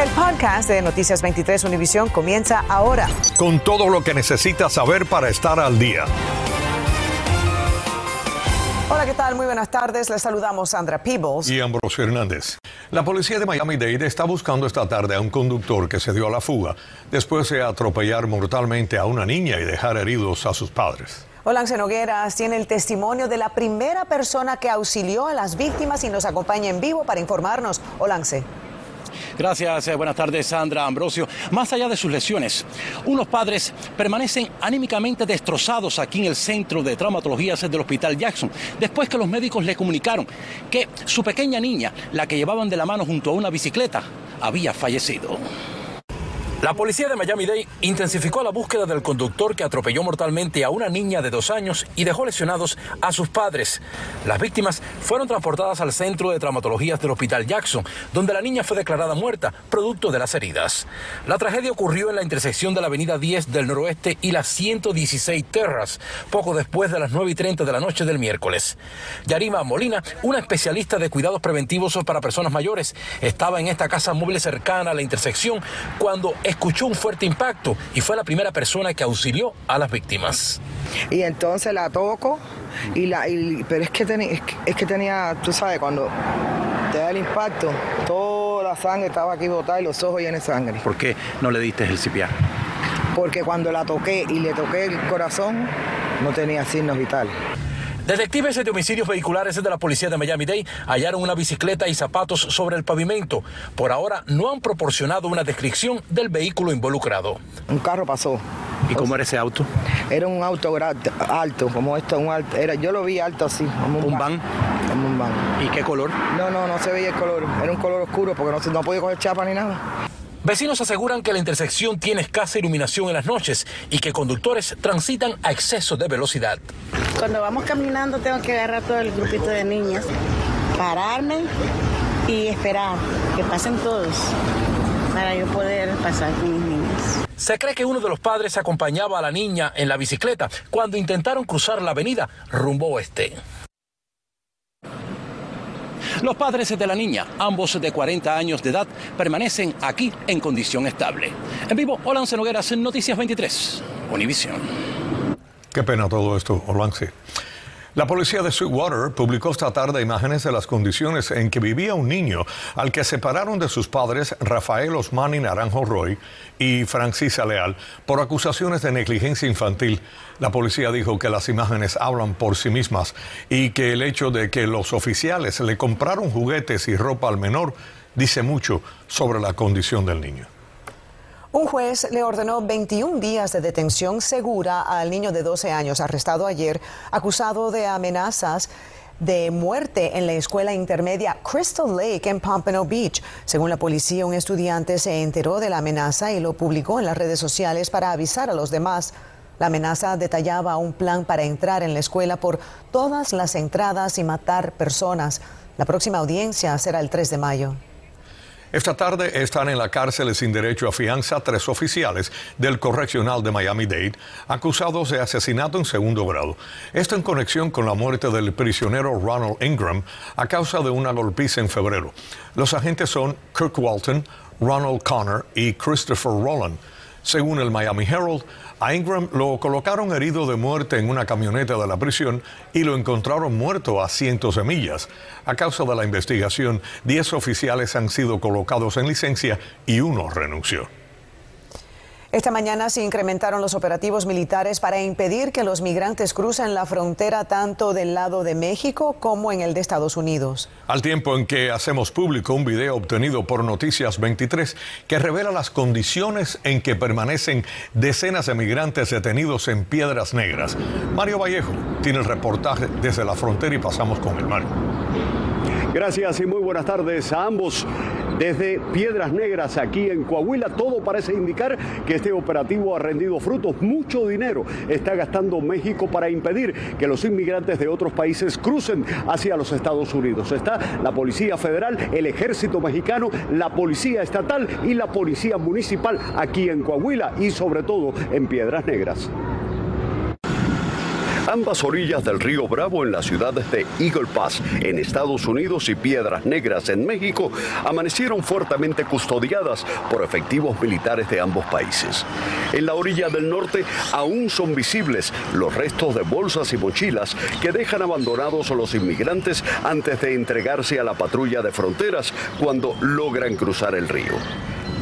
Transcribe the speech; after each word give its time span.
El 0.00 0.08
podcast 0.12 0.66
de 0.70 0.80
Noticias 0.80 1.20
23 1.20 1.62
Univisión 1.64 2.08
comienza 2.08 2.64
ahora. 2.70 3.06
Con 3.36 3.60
todo 3.60 3.90
lo 3.90 4.02
que 4.02 4.14
necesitas 4.14 4.72
saber 4.72 5.04
para 5.04 5.28
estar 5.28 5.60
al 5.60 5.78
día. 5.78 6.06
Hola, 8.88 9.04
¿qué 9.04 9.12
tal? 9.12 9.34
Muy 9.34 9.44
buenas 9.44 9.70
tardes. 9.70 10.08
Les 10.08 10.22
saludamos 10.22 10.70
Sandra 10.70 11.02
Peebles. 11.02 11.50
Y 11.50 11.60
Ambrosio 11.60 12.04
Hernández. 12.04 12.56
La 12.90 13.04
policía 13.04 13.38
de 13.38 13.44
Miami-Dade 13.44 14.06
está 14.06 14.24
buscando 14.24 14.66
esta 14.66 14.88
tarde 14.88 15.16
a 15.16 15.20
un 15.20 15.28
conductor 15.28 15.86
que 15.86 16.00
se 16.00 16.14
dio 16.14 16.28
a 16.28 16.30
la 16.30 16.40
fuga 16.40 16.74
después 17.10 17.50
de 17.50 17.62
atropellar 17.62 18.26
mortalmente 18.26 18.96
a 18.96 19.04
una 19.04 19.26
niña 19.26 19.60
y 19.60 19.64
dejar 19.64 19.98
heridos 19.98 20.46
a 20.46 20.54
sus 20.54 20.70
padres. 20.70 21.26
Olance 21.44 21.76
Nogueras 21.76 22.34
tiene 22.36 22.56
el 22.56 22.66
testimonio 22.66 23.28
de 23.28 23.36
la 23.36 23.50
primera 23.50 24.06
persona 24.06 24.56
que 24.56 24.70
auxilió 24.70 25.26
a 25.26 25.34
las 25.34 25.58
víctimas 25.58 26.02
y 26.04 26.08
nos 26.08 26.24
acompaña 26.24 26.70
en 26.70 26.80
vivo 26.80 27.04
para 27.04 27.20
informarnos. 27.20 27.82
Olance. 27.98 28.44
Gracias, 29.40 29.88
eh, 29.88 29.94
buenas 29.94 30.16
tardes 30.16 30.48
Sandra 30.48 30.84
Ambrosio. 30.84 31.26
Más 31.50 31.72
allá 31.72 31.88
de 31.88 31.96
sus 31.96 32.12
lesiones, 32.12 32.62
unos 33.06 33.26
padres 33.26 33.72
permanecen 33.96 34.46
anímicamente 34.60 35.24
destrozados 35.24 35.98
aquí 35.98 36.18
en 36.18 36.26
el 36.26 36.36
centro 36.36 36.82
de 36.82 36.94
traumatologías 36.94 37.62
del 37.62 37.80
Hospital 37.80 38.18
Jackson, 38.18 38.50
después 38.78 39.08
que 39.08 39.16
los 39.16 39.26
médicos 39.26 39.64
le 39.64 39.74
comunicaron 39.74 40.26
que 40.70 40.88
su 41.06 41.24
pequeña 41.24 41.58
niña, 41.58 41.90
la 42.12 42.26
que 42.26 42.36
llevaban 42.36 42.68
de 42.68 42.76
la 42.76 42.84
mano 42.84 43.06
junto 43.06 43.30
a 43.30 43.32
una 43.32 43.48
bicicleta, 43.48 44.02
había 44.42 44.74
fallecido. 44.74 45.38
La 46.62 46.74
policía 46.74 47.08
de 47.08 47.16
Miami-Dade 47.16 47.66
intensificó 47.80 48.42
la 48.42 48.50
búsqueda 48.50 48.84
del 48.84 49.00
conductor 49.00 49.56
que 49.56 49.64
atropelló 49.64 50.02
mortalmente 50.02 50.62
a 50.62 50.68
una 50.68 50.90
niña 50.90 51.22
de 51.22 51.30
dos 51.30 51.50
años 51.50 51.86
y 51.96 52.04
dejó 52.04 52.26
lesionados 52.26 52.76
a 53.00 53.12
sus 53.12 53.30
padres. 53.30 53.80
Las 54.26 54.38
víctimas 54.38 54.82
fueron 55.00 55.26
transportadas 55.26 55.80
al 55.80 55.90
centro 55.90 56.28
de 56.30 56.38
traumatologías 56.38 57.00
del 57.00 57.12
Hospital 57.12 57.46
Jackson, 57.46 57.82
donde 58.12 58.34
la 58.34 58.42
niña 58.42 58.62
fue 58.62 58.76
declarada 58.76 59.14
muerta, 59.14 59.54
producto 59.70 60.10
de 60.10 60.18
las 60.18 60.34
heridas. 60.34 60.86
La 61.26 61.38
tragedia 61.38 61.72
ocurrió 61.72 62.10
en 62.10 62.16
la 62.16 62.22
intersección 62.22 62.74
de 62.74 62.82
la 62.82 62.88
avenida 62.88 63.16
10 63.16 63.52
del 63.52 63.66
noroeste 63.66 64.18
y 64.20 64.32
la 64.32 64.44
116 64.44 65.42
Terras, 65.50 65.98
poco 66.28 66.54
después 66.54 66.90
de 66.90 67.00
las 67.00 67.10
9 67.12 67.30
y 67.30 67.34
30 67.34 67.64
de 67.64 67.72
la 67.72 67.80
noche 67.80 68.04
del 68.04 68.18
miércoles. 68.18 68.76
Yarima 69.24 69.62
Molina, 69.62 70.04
una 70.22 70.40
especialista 70.40 70.98
de 70.98 71.08
cuidados 71.08 71.40
preventivos 71.40 71.98
para 72.04 72.20
personas 72.20 72.52
mayores, 72.52 72.94
estaba 73.22 73.60
en 73.60 73.68
esta 73.68 73.88
casa 73.88 74.12
móvil 74.12 74.38
cercana 74.38 74.90
a 74.90 74.94
la 74.94 75.00
intersección 75.00 75.62
cuando 75.98 76.34
escuchó 76.50 76.86
un 76.86 76.94
fuerte 76.94 77.26
impacto 77.26 77.76
y 77.94 78.00
fue 78.00 78.16
la 78.16 78.24
primera 78.24 78.52
persona 78.52 78.92
que 78.92 79.04
auxilió 79.04 79.52
a 79.66 79.78
las 79.78 79.90
víctimas. 79.90 80.60
Y 81.10 81.22
entonces 81.22 81.72
la 81.72 81.90
toco, 81.90 82.38
y 82.94 83.06
la, 83.06 83.24
pero 83.68 83.82
es 83.84 83.90
que, 83.90 84.02
es, 84.66 84.76
que, 84.76 84.86
tenía, 84.86 85.36
tú 85.42 85.52
sabes, 85.52 85.78
cuando 85.78 86.08
te 86.92 86.98
da 86.98 87.10
el 87.10 87.18
impacto, 87.18 87.70
toda 88.06 88.64
la 88.64 88.76
sangre 88.76 89.06
estaba 89.06 89.34
aquí 89.34 89.48
botada 89.48 89.80
y 89.80 89.84
los 89.84 90.02
ojos 90.02 90.20
llenos 90.20 90.40
de 90.40 90.46
sangre. 90.46 90.80
¿Por 90.80 90.96
qué 90.96 91.16
no 91.40 91.50
le 91.50 91.60
diste 91.60 91.84
el 91.84 91.98
CPR? 91.98 92.28
Porque 93.14 93.42
cuando 93.42 93.70
la 93.72 93.84
toqué 93.84 94.24
y 94.28 94.40
le 94.40 94.52
toqué 94.52 94.86
el 94.86 94.98
corazón, 95.08 95.68
no 96.22 96.30
tenía 96.32 96.64
signos 96.64 96.98
vitales. 96.98 97.32
Detectives 98.10 98.56
de 98.56 98.68
homicidios 98.68 99.06
vehiculares 99.06 99.54
de 99.54 99.70
la 99.70 99.78
policía 99.78 100.10
de 100.10 100.16
Miami-Dade 100.16 100.66
hallaron 100.88 101.22
una 101.22 101.36
bicicleta 101.36 101.86
y 101.86 101.94
zapatos 101.94 102.40
sobre 102.40 102.74
el 102.76 102.82
pavimento. 102.82 103.44
Por 103.76 103.92
ahora 103.92 104.24
no 104.26 104.50
han 104.50 104.60
proporcionado 104.60 105.28
una 105.28 105.44
descripción 105.44 106.02
del 106.10 106.28
vehículo 106.28 106.72
involucrado. 106.72 107.38
Un 107.68 107.78
carro 107.78 108.04
pasó. 108.04 108.40
¿Y 108.88 108.96
cómo 108.96 109.14
era 109.14 109.22
ese 109.22 109.38
auto? 109.38 109.64
Era 110.10 110.26
un 110.26 110.42
auto 110.42 110.76
alto, 111.28 111.68
como 111.68 111.96
esto, 111.96 112.18
un 112.18 112.30
alto, 112.30 112.56
era, 112.56 112.74
yo 112.74 112.90
lo 112.90 113.04
vi 113.04 113.20
alto 113.20 113.44
así. 113.44 113.64
Como 113.80 114.00
un, 114.00 114.18
van. 114.18 114.42
Como 114.88 115.06
un 115.06 115.16
van. 115.16 115.30
¿Y 115.64 115.68
qué 115.68 115.84
color? 115.84 116.10
No, 116.36 116.50
no, 116.50 116.66
no 116.66 116.80
se 116.80 116.90
veía 116.90 117.10
el 117.10 117.14
color. 117.14 117.46
Era 117.62 117.70
un 117.70 117.78
color 117.78 118.02
oscuro 118.02 118.34
porque 118.34 118.50
no, 118.50 118.72
no 118.72 118.80
podía 118.80 119.00
coger 119.02 119.18
chapa 119.18 119.44
ni 119.44 119.54
nada. 119.54 120.09
Vecinos 120.42 120.80
aseguran 120.80 121.22
que 121.22 121.34
la 121.34 121.38
intersección 121.38 122.00
tiene 122.00 122.22
escasa 122.22 122.58
iluminación 122.58 123.08
en 123.08 123.14
las 123.14 123.26
noches 123.26 123.66
y 123.90 123.98
que 123.98 124.10
conductores 124.10 124.74
transitan 124.80 125.34
a 125.42 125.52
exceso 125.52 125.98
de 125.98 126.08
velocidad. 126.08 126.58
Cuando 127.18 127.42
vamos 127.42 127.64
caminando 127.64 128.18
tengo 128.20 128.40
que 128.40 128.52
agarrar 128.52 128.82
todo 128.82 129.00
el 129.00 129.12
grupito 129.12 129.46
de 129.46 129.64
niñas, 129.64 130.06
pararme 130.78 131.40
y 132.26 132.46
esperar 132.46 132.96
que 133.36 133.44
pasen 133.44 133.76
todos 133.80 134.14
para 135.12 135.34
yo 135.34 135.44
poder 135.46 135.90
pasar 135.96 136.32
con 136.32 136.52
mis 136.54 136.62
niñas. 136.62 137.02
Se 137.36 137.58
cree 137.58 137.74
que 137.74 137.84
uno 137.84 138.00
de 138.00 138.08
los 138.08 138.18
padres 138.18 138.56
acompañaba 138.56 139.18
a 139.18 139.22
la 139.22 139.30
niña 139.30 139.72
en 139.76 139.88
la 139.88 139.98
bicicleta 139.98 140.48
cuando 140.70 140.96
intentaron 140.96 141.44
cruzar 141.44 141.82
la 141.82 141.90
avenida 141.90 142.30
rumbo 142.50 142.86
oeste. 142.88 143.36
Los 146.22 146.36
padres 146.36 146.76
de 146.78 146.86
la 146.86 146.94
niña, 146.94 147.26
ambos 147.38 147.80
de 147.80 147.92
40 147.92 148.36
años 148.36 148.62
de 148.62 148.70
edad, 148.70 148.86
permanecen 149.16 149.74
aquí 149.80 150.12
en 150.26 150.40
condición 150.40 150.86
estable. 150.86 151.32
En 151.68 151.76
vivo, 151.76 151.98
Olance 152.04 152.36
Nogueras, 152.36 152.76
Noticias 152.76 153.16
23, 153.16 153.82
Univisión. 154.12 154.56
Qué 155.72 155.82
pena 155.82 156.08
todo 156.08 156.36
esto, 156.36 156.62
Olance. 156.66 157.12
La 157.96 158.06
policía 158.06 158.40
de 158.42 158.52
Sweetwater 158.52 159.12
publicó 159.12 159.50
esta 159.50 159.72
tarde 159.72 160.00
imágenes 160.00 160.44
de 160.44 160.52
las 160.52 160.68
condiciones 160.68 161.32
en 161.32 161.50
que 161.50 161.58
vivía 161.58 161.94
un 161.94 162.06
niño 162.06 162.46
al 162.76 162.92
que 162.92 163.02
separaron 163.02 163.58
de 163.58 163.68
sus 163.68 163.88
padres 163.88 164.36
Rafael 164.38 164.94
Osmani 164.94 165.40
Naranjo 165.40 165.84
Roy 165.84 166.16
y 166.56 166.84
Francisa 166.84 167.44
Leal 167.44 167.76
por 168.06 168.20
acusaciones 168.20 168.82
de 168.82 168.92
negligencia 168.92 169.48
infantil. 169.48 170.00
La 170.38 170.50
policía 170.50 170.92
dijo 170.92 171.18
que 171.18 171.30
las 171.30 171.48
imágenes 171.48 171.98
hablan 172.00 172.34
por 172.34 172.54
sí 172.56 172.70
mismas 172.70 173.16
y 173.48 173.70
que 173.70 173.92
el 173.92 174.02
hecho 174.02 174.30
de 174.30 174.50
que 174.50 174.68
los 174.68 174.92
oficiales 174.92 175.58
le 175.58 175.76
compraron 175.76 176.30
juguetes 176.30 176.86
y 176.86 176.94
ropa 176.94 177.28
al 177.28 177.38
menor 177.38 177.74
dice 178.14 178.42
mucho 178.42 178.82
sobre 179.08 179.40
la 179.40 179.54
condición 179.54 180.06
del 180.06 180.20
niño. 180.20 180.59
Un 181.52 181.66
juez 181.66 182.06
le 182.12 182.22
ordenó 182.22 182.60
21 182.60 183.18
días 183.18 183.50
de 183.50 183.60
detención 183.60 184.20
segura 184.20 184.82
al 184.82 185.10
niño 185.10 185.32
de 185.32 185.42
12 185.42 185.72
años 185.72 185.98
arrestado 185.98 186.46
ayer, 186.46 186.80
acusado 187.10 187.72
de 187.72 187.88
amenazas 187.88 188.68
de 189.18 189.50
muerte 189.50 190.16
en 190.16 190.28
la 190.28 190.34
escuela 190.34 190.72
intermedia 190.72 191.38
Crystal 191.42 191.96
Lake 191.96 192.30
en 192.30 192.38
Pompano 192.38 192.84
Beach. 192.84 193.20
Según 193.46 193.68
la 193.68 193.78
policía, 193.78 194.26
un 194.26 194.34
estudiante 194.34 195.00
se 195.00 195.22
enteró 195.22 195.58
de 195.58 195.70
la 195.70 195.78
amenaza 195.78 196.30
y 196.30 196.38
lo 196.38 196.52
publicó 196.52 197.00
en 197.00 197.06
las 197.06 197.18
redes 197.18 197.40
sociales 197.40 197.90
para 197.90 198.12
avisar 198.12 198.48
a 198.48 198.54
los 198.54 198.70
demás. 198.70 199.12
La 199.58 199.66
amenaza 199.66 200.16
detallaba 200.16 200.76
un 200.76 200.92
plan 200.92 201.24
para 201.24 201.42
entrar 201.42 201.82
en 201.82 201.94
la 201.94 201.98
escuela 201.98 202.36
por 202.36 202.60
todas 202.92 203.32
las 203.32 203.56
entradas 203.56 204.18
y 204.18 204.22
matar 204.22 204.70
personas. 204.70 205.40
La 205.78 205.84
próxima 205.84 206.18
audiencia 206.18 206.78
será 206.78 207.00
el 207.00 207.10
3 207.10 207.28
de 207.28 207.38
mayo. 207.38 207.74
Esta 208.72 208.96
tarde 208.96 209.42
están 209.42 209.68
en 209.68 209.78
la 209.78 209.88
cárcel 209.88 210.32
sin 210.32 210.52
derecho 210.52 210.86
a 210.86 210.92
fianza 210.92 211.40
tres 211.40 211.68
oficiales 211.68 212.30
del 212.56 212.78
correccional 212.78 213.42
de 213.42 213.50
Miami-Dade 213.50 214.12
acusados 214.46 215.10
de 215.10 215.20
asesinato 215.20 215.76
en 215.76 215.84
segundo 215.84 216.24
grado. 216.24 216.56
Esto 216.92 217.16
en 217.16 217.22
conexión 217.22 217.72
con 217.72 217.84
la 217.84 217.94
muerte 217.94 218.30
del 218.30 218.52
prisionero 218.52 219.18
Ronald 219.18 219.60
Ingram 219.60 220.04
a 220.36 220.46
causa 220.46 220.78
de 220.82 220.90
una 220.90 221.10
golpiza 221.10 221.60
en 221.60 221.68
febrero. 221.68 222.14
Los 222.54 222.72
agentes 222.72 223.10
son 223.10 223.36
Kirk 223.58 223.76
Walton, 223.76 224.24
Ronald 224.60 225.02
Connor 225.02 225.46
y 225.56 225.72
Christopher 225.72 226.30
Rowland. 226.30 226.78
Según 227.22 227.58
el 227.58 227.72
Miami 227.72 228.04
Herald, 228.04 228.44
a 228.80 228.94
Ingram 228.94 229.28
lo 229.32 229.58
colocaron 229.58 230.12
herido 230.12 230.46
de 230.46 230.56
muerte 230.56 230.98
en 230.98 231.10
una 231.10 231.26
camioneta 231.26 231.76
de 231.76 231.86
la 231.86 231.98
prisión 231.98 232.42
y 232.72 232.82
lo 232.82 232.96
encontraron 232.96 233.56
muerto 233.56 234.02
a 234.02 234.08
cientos 234.08 234.56
de 234.56 234.64
millas. 234.64 235.08
A 235.44 235.54
causa 235.54 235.84
de 235.84 235.94
la 235.94 236.04
investigación, 236.04 236.80
10 237.04 237.34
oficiales 237.34 237.94
han 237.94 238.08
sido 238.08 238.40
colocados 238.40 238.96
en 238.96 239.06
licencia 239.06 239.58
y 239.84 240.00
uno 240.00 240.30
renunció. 240.30 240.99
Esta 242.32 242.52
mañana 242.52 242.90
se 242.90 243.02
incrementaron 243.02 243.60
los 243.60 243.74
operativos 243.74 244.24
militares 244.24 244.78
para 244.78 245.02
impedir 245.02 245.50
que 245.50 245.64
los 245.64 245.80
migrantes 245.80 246.32
crucen 246.32 246.74
la 246.74 246.86
frontera 246.86 247.44
tanto 247.46 247.92
del 247.92 248.14
lado 248.14 248.44
de 248.44 248.54
México 248.54 249.16
como 249.18 249.50
en 249.50 249.60
el 249.60 249.74
de 249.74 249.80
Estados 249.80 250.16
Unidos. 250.16 250.68
Al 250.86 251.02
tiempo 251.02 251.36
en 251.36 251.44
que 251.44 251.72
hacemos 251.72 252.12
público 252.12 252.54
un 252.54 252.64
video 252.64 252.94
obtenido 252.94 253.48
por 253.48 253.64
Noticias 253.64 254.20
23 254.20 254.76
que 255.08 255.18
revela 255.18 255.50
las 255.50 255.70
condiciones 255.70 256.60
en 256.62 256.82
que 256.82 256.94
permanecen 256.94 257.64
decenas 257.94 258.46
de 258.46 258.54
migrantes 258.54 259.10
detenidos 259.10 259.66
en 259.66 259.84
Piedras 259.84 260.32
Negras. 260.32 260.76
Mario 261.16 261.40
Vallejo 261.40 261.72
tiene 262.00 262.20
el 262.20 262.24
reportaje 262.24 262.86
desde 263.02 263.24
la 263.24 263.34
frontera 263.34 263.74
y 263.74 263.78
pasamos 263.78 264.20
con 264.20 264.38
el 264.38 264.46
Mario. 264.46 264.68
Gracias 265.92 266.38
y 266.38 266.46
muy 266.46 266.62
buenas 266.62 266.84
tardes 266.84 267.32
a 267.32 267.46
ambos. 267.46 267.84
Desde 268.40 268.80
Piedras 268.94 269.34
Negras, 269.34 269.76
aquí 269.76 270.08
en 270.08 270.24
Coahuila, 270.24 270.70
todo 270.70 271.04
parece 271.04 271.34
indicar 271.34 271.76
que 272.06 272.14
este 272.14 272.32
operativo 272.32 272.96
ha 272.96 272.98
rendido 272.98 273.38
frutos. 273.38 273.82
Mucho 273.82 274.26
dinero 274.26 274.64
está 274.88 275.14
gastando 275.14 275.60
México 275.60 276.06
para 276.06 276.30
impedir 276.30 276.72
que 276.98 277.06
los 277.06 277.22
inmigrantes 277.26 277.78
de 277.78 277.86
otros 277.86 278.14
países 278.14 278.56
crucen 278.56 279.04
hacia 279.28 279.58
los 279.58 279.72
Estados 279.72 280.14
Unidos. 280.14 280.52
Está 280.52 280.78
la 281.02 281.12
Policía 281.12 281.58
Federal, 281.58 281.98
el 282.14 282.24
Ejército 282.24 282.80
Mexicano, 282.80 283.28
la 283.52 283.74
Policía 283.74 284.22
Estatal 284.22 284.66
y 284.84 284.94
la 284.94 285.12
Policía 285.12 285.58
Municipal 285.58 286.18
aquí 286.34 286.70
en 286.70 286.82
Coahuila 286.82 287.34
y 287.38 287.50
sobre 287.50 287.82
todo 287.82 288.14
en 288.32 288.46
Piedras 288.46 288.86
Negras. 288.86 289.30
Ambas 291.50 291.82
orillas 291.82 292.22
del 292.22 292.38
río 292.38 292.68
Bravo 292.68 293.04
en 293.04 293.10
las 293.10 293.26
ciudades 293.26 293.68
de 293.72 293.84
Eagle 293.98 294.28
Pass 294.32 294.62
en 294.82 295.00
Estados 295.00 295.46
Unidos 295.46 295.88
y 295.88 295.96
Piedras 295.96 296.46
Negras 296.46 296.88
en 296.90 297.04
México 297.04 297.50
amanecieron 297.84 298.44
fuertemente 298.44 299.04
custodiadas 299.04 299.84
por 300.08 300.22
efectivos 300.22 300.80
militares 300.80 301.28
de 301.28 301.40
ambos 301.40 301.64
países. 301.64 302.24
En 302.72 302.86
la 302.86 302.94
orilla 302.94 303.30
del 303.30 303.48
norte 303.48 303.84
aún 304.12 304.48
son 304.48 304.76
visibles 304.76 305.32
los 305.52 305.74
restos 305.74 306.14
de 306.14 306.22
bolsas 306.22 306.72
y 306.72 306.76
mochilas 306.76 307.36
que 307.60 307.72
dejan 307.72 308.02
abandonados 308.02 308.70
a 308.70 308.74
los 308.74 308.94
inmigrantes 308.94 309.64
antes 309.82 310.20
de 310.20 310.34
entregarse 310.34 311.00
a 311.00 311.04
la 311.04 311.14
patrulla 311.14 311.62
de 311.62 311.72
fronteras 311.72 312.32
cuando 312.60 312.94
logran 313.00 313.56
cruzar 313.56 313.96
el 313.96 314.08
río. 314.08 314.34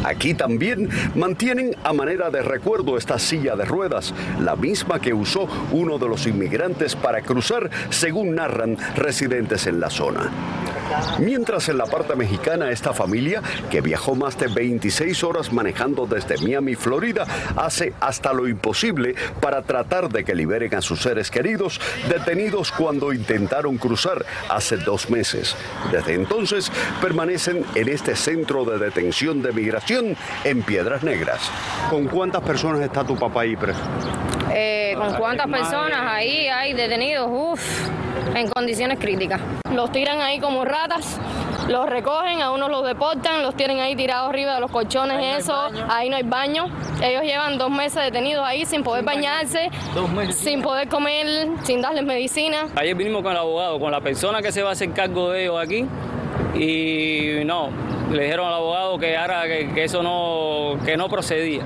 Aquí 0.04 0.34
también 0.34 0.88
mantienen 1.14 1.76
a 1.84 1.92
manera 1.92 2.30
de 2.30 2.42
recuerdo 2.42 2.96
esta 2.96 3.18
silla 3.18 3.56
de 3.56 3.64
ruedas, 3.64 4.14
la 4.40 4.56
misma 4.56 5.00
que 5.00 5.12
usó 5.12 5.48
uno 5.72 5.98
de 5.98 6.08
los 6.08 6.26
inmigrantes 6.26 6.94
para 6.94 7.22
cruzar, 7.22 7.70
según 7.90 8.34
narran 8.34 8.76
residentes 8.96 9.66
en 9.66 9.80
la 9.80 9.90
zona. 9.90 10.30
Mientras 11.18 11.68
en 11.68 11.78
la 11.78 11.86
parte 11.86 12.14
mexicana 12.16 12.70
esta 12.70 12.92
familia, 12.92 13.42
que 13.70 13.80
viajó 13.80 14.14
más 14.14 14.38
de 14.38 14.48
26 14.48 15.24
horas 15.24 15.52
manejando 15.52 16.06
desde 16.06 16.38
Miami, 16.38 16.74
Florida, 16.74 17.26
hace 17.56 17.92
hasta 18.00 18.32
lo 18.32 18.48
imposible 18.48 19.14
para 19.40 19.62
tratar 19.62 20.08
de 20.08 20.24
que 20.24 20.34
liberen 20.34 20.74
a 20.74 20.82
sus 20.82 21.02
seres 21.02 21.30
queridos 21.30 21.80
detenidos 22.08 22.72
cuando 22.72 23.12
intentaron 23.12 23.78
cruzar 23.78 24.24
hace 24.48 24.76
dos 24.76 25.10
meses. 25.10 25.56
Desde 25.92 26.14
entonces 26.14 26.70
permanecen 27.00 27.64
en 27.74 27.88
este 27.88 28.16
centro 28.16 28.64
de 28.64 28.78
detención 28.78 29.42
de 29.42 29.52
migración 29.52 30.16
en 30.44 30.62
Piedras 30.62 31.02
Negras. 31.02 31.50
¿Con 31.90 32.06
cuántas 32.06 32.42
personas 32.42 32.80
está 32.82 33.04
tu 33.04 33.16
papá 33.16 33.42
ahí 33.42 33.56
preso? 33.56 33.80
Eh, 34.52 34.94
¿Con 34.96 35.14
cuántas 35.14 35.46
personas 35.46 36.00
ahí 36.04 36.48
hay 36.48 36.72
detenidos? 36.72 37.28
En 38.38 38.48
condiciones 38.48 38.98
críticas. 38.98 39.40
Los 39.72 39.92
tiran 39.92 40.20
ahí 40.20 40.40
como 40.40 40.64
ratas, 40.64 41.18
los 41.68 41.88
recogen, 41.88 42.40
a 42.42 42.50
unos 42.50 42.70
los 42.70 42.86
deportan, 42.86 43.42
los 43.42 43.54
tienen 43.54 43.80
ahí 43.80 43.94
tirados 43.96 44.30
arriba 44.30 44.54
de 44.54 44.60
los 44.60 44.70
colchones, 44.70 45.40
eso, 45.40 45.70
ahí 45.88 46.08
no 46.08 46.16
hay 46.16 46.22
baño. 46.22 46.66
Ellos 47.02 47.22
llevan 47.22 47.58
dos 47.58 47.70
meses 47.70 48.02
detenidos 48.02 48.44
ahí 48.46 48.64
sin 48.64 48.82
poder 48.82 49.04
bañarse, 49.04 49.70
sin 50.30 50.62
poder 50.62 50.88
comer, 50.88 51.48
sin 51.64 51.82
darles 51.82 52.04
medicina. 52.04 52.68
Ayer 52.76 52.94
vinimos 52.94 53.22
con 53.22 53.32
el 53.32 53.38
abogado, 53.38 53.78
con 53.78 53.92
la 53.92 54.00
persona 54.00 54.40
que 54.42 54.52
se 54.52 54.62
va 54.62 54.70
a 54.70 54.72
hacer 54.72 54.92
cargo 54.92 55.30
de 55.30 55.42
ellos 55.42 55.60
aquí 55.60 55.86
y 56.54 57.44
no, 57.44 57.70
le 58.10 58.22
dijeron 58.24 58.48
al 58.48 58.54
abogado 58.54 58.98
que 58.98 59.16
ahora 59.16 59.46
que, 59.46 59.72
que 59.74 59.84
eso 59.84 60.02
no, 60.02 60.78
que 60.84 60.96
no 60.96 61.08
procedía. 61.08 61.62